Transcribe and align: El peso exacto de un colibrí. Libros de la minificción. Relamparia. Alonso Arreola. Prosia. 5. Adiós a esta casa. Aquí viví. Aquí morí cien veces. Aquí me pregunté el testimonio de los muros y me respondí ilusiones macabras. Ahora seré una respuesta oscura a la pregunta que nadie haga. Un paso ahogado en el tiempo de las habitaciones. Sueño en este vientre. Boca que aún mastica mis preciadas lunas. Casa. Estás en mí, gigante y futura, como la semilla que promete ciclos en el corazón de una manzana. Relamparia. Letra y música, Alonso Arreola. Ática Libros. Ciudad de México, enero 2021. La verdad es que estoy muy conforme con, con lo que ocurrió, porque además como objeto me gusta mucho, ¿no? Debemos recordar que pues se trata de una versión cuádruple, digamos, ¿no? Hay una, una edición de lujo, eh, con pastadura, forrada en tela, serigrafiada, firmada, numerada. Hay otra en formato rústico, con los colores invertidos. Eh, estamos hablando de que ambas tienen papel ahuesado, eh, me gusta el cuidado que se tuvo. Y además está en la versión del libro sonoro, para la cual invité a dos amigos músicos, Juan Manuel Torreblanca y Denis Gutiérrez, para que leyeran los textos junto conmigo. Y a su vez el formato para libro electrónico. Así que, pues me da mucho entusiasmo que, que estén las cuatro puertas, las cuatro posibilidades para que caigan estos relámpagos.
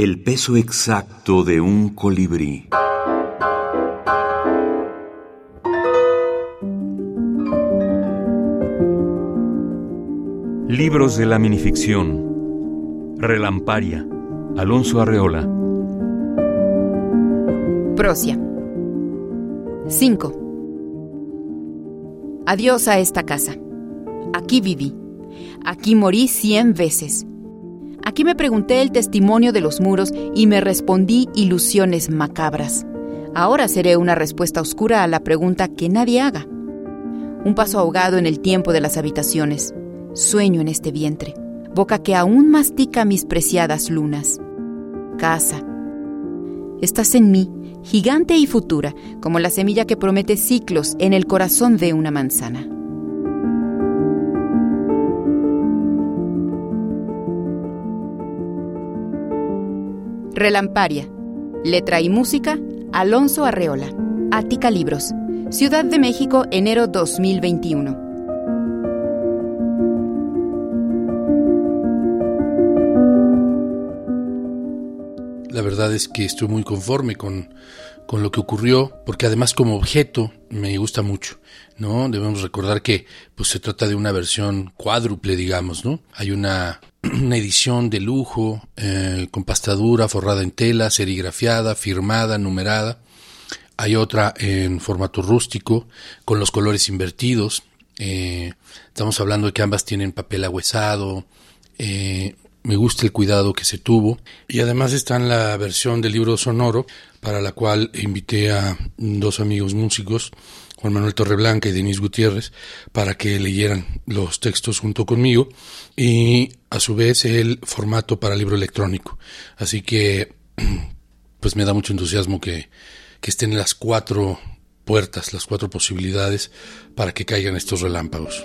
El 0.00 0.22
peso 0.22 0.56
exacto 0.56 1.42
de 1.42 1.60
un 1.60 1.88
colibrí. 1.88 2.68
Libros 10.68 11.16
de 11.16 11.26
la 11.26 11.40
minificción. 11.40 13.16
Relamparia. 13.18 14.06
Alonso 14.56 15.00
Arreola. 15.00 15.42
Prosia. 17.96 18.38
5. 19.88 20.32
Adiós 22.46 22.86
a 22.86 23.00
esta 23.00 23.24
casa. 23.24 23.56
Aquí 24.32 24.60
viví. 24.60 24.94
Aquí 25.64 25.96
morí 25.96 26.28
cien 26.28 26.74
veces. 26.74 27.26
Aquí 28.08 28.24
me 28.24 28.34
pregunté 28.34 28.80
el 28.80 28.90
testimonio 28.90 29.52
de 29.52 29.60
los 29.60 29.82
muros 29.82 30.14
y 30.34 30.46
me 30.46 30.62
respondí 30.62 31.28
ilusiones 31.34 32.08
macabras. 32.08 32.86
Ahora 33.34 33.68
seré 33.68 33.98
una 33.98 34.14
respuesta 34.14 34.62
oscura 34.62 35.02
a 35.02 35.06
la 35.06 35.20
pregunta 35.20 35.68
que 35.68 35.90
nadie 35.90 36.22
haga. 36.22 36.46
Un 37.44 37.52
paso 37.54 37.78
ahogado 37.78 38.16
en 38.16 38.24
el 38.24 38.40
tiempo 38.40 38.72
de 38.72 38.80
las 38.80 38.96
habitaciones. 38.96 39.74
Sueño 40.14 40.62
en 40.62 40.68
este 40.68 40.90
vientre. 40.90 41.34
Boca 41.74 42.02
que 42.02 42.14
aún 42.14 42.48
mastica 42.48 43.04
mis 43.04 43.26
preciadas 43.26 43.90
lunas. 43.90 44.40
Casa. 45.18 45.62
Estás 46.80 47.14
en 47.14 47.30
mí, 47.30 47.52
gigante 47.82 48.38
y 48.38 48.46
futura, 48.46 48.94
como 49.20 49.38
la 49.38 49.50
semilla 49.50 49.84
que 49.84 49.98
promete 49.98 50.38
ciclos 50.38 50.96
en 50.98 51.12
el 51.12 51.26
corazón 51.26 51.76
de 51.76 51.92
una 51.92 52.10
manzana. 52.10 52.77
Relamparia. 60.38 61.08
Letra 61.64 62.00
y 62.00 62.08
música, 62.08 62.60
Alonso 62.92 63.44
Arreola. 63.44 63.88
Ática 64.30 64.70
Libros. 64.70 65.10
Ciudad 65.50 65.84
de 65.84 65.98
México, 65.98 66.44
enero 66.52 66.86
2021. 66.86 68.07
La 75.50 75.62
verdad 75.62 75.92
es 75.94 76.08
que 76.08 76.24
estoy 76.24 76.48
muy 76.48 76.62
conforme 76.62 77.16
con, 77.16 77.54
con 78.06 78.22
lo 78.22 78.30
que 78.30 78.40
ocurrió, 78.40 79.02
porque 79.04 79.26
además 79.26 79.52
como 79.52 79.76
objeto 79.76 80.32
me 80.48 80.76
gusta 80.78 81.02
mucho, 81.02 81.40
¿no? 81.76 82.08
Debemos 82.08 82.40
recordar 82.40 82.80
que 82.80 83.04
pues 83.34 83.50
se 83.50 83.60
trata 83.60 83.86
de 83.86 83.94
una 83.94 84.12
versión 84.12 84.72
cuádruple, 84.76 85.36
digamos, 85.36 85.84
¿no? 85.84 86.00
Hay 86.14 86.30
una, 86.30 86.80
una 87.02 87.36
edición 87.36 87.90
de 87.90 88.00
lujo, 88.00 88.66
eh, 88.76 89.28
con 89.30 89.44
pastadura, 89.44 90.08
forrada 90.08 90.42
en 90.42 90.50
tela, 90.52 90.90
serigrafiada, 90.90 91.74
firmada, 91.74 92.38
numerada. 92.38 93.00
Hay 93.76 93.94
otra 93.94 94.34
en 94.38 94.80
formato 94.80 95.20
rústico, 95.20 95.86
con 96.24 96.40
los 96.40 96.50
colores 96.50 96.88
invertidos. 96.88 97.62
Eh, 97.98 98.54
estamos 98.86 99.20
hablando 99.20 99.48
de 99.48 99.52
que 99.52 99.62
ambas 99.62 99.84
tienen 99.84 100.12
papel 100.12 100.44
ahuesado, 100.44 101.26
eh, 101.78 102.36
me 102.62 102.76
gusta 102.76 103.04
el 103.04 103.12
cuidado 103.12 103.52
que 103.52 103.64
se 103.64 103.78
tuvo. 103.78 104.18
Y 104.46 104.60
además 104.60 104.92
está 104.92 105.16
en 105.16 105.28
la 105.28 105.56
versión 105.56 106.00
del 106.00 106.12
libro 106.12 106.36
sonoro, 106.36 106.86
para 107.20 107.40
la 107.40 107.52
cual 107.52 107.90
invité 107.94 108.52
a 108.52 108.76
dos 108.96 109.40
amigos 109.40 109.74
músicos, 109.74 110.30
Juan 110.76 110.92
Manuel 110.92 111.14
Torreblanca 111.14 111.68
y 111.68 111.72
Denis 111.72 112.00
Gutiérrez, 112.00 112.52
para 112.92 113.16
que 113.16 113.40
leyeran 113.40 114.02
los 114.06 114.40
textos 114.40 114.78
junto 114.78 115.06
conmigo. 115.06 115.48
Y 115.96 116.52
a 116.70 116.80
su 116.80 116.94
vez 116.94 117.24
el 117.24 117.58
formato 117.62 118.20
para 118.20 118.36
libro 118.36 118.56
electrónico. 118.56 119.18
Así 119.56 119.82
que, 119.82 120.34
pues 121.40 121.56
me 121.56 121.64
da 121.64 121.72
mucho 121.72 121.92
entusiasmo 121.92 122.40
que, 122.40 122.68
que 123.20 123.30
estén 123.30 123.56
las 123.56 123.74
cuatro 123.74 124.38
puertas, 124.84 125.32
las 125.34 125.46
cuatro 125.46 125.68
posibilidades 125.68 126.50
para 126.94 127.12
que 127.12 127.26
caigan 127.26 127.56
estos 127.56 127.82
relámpagos. 127.82 128.44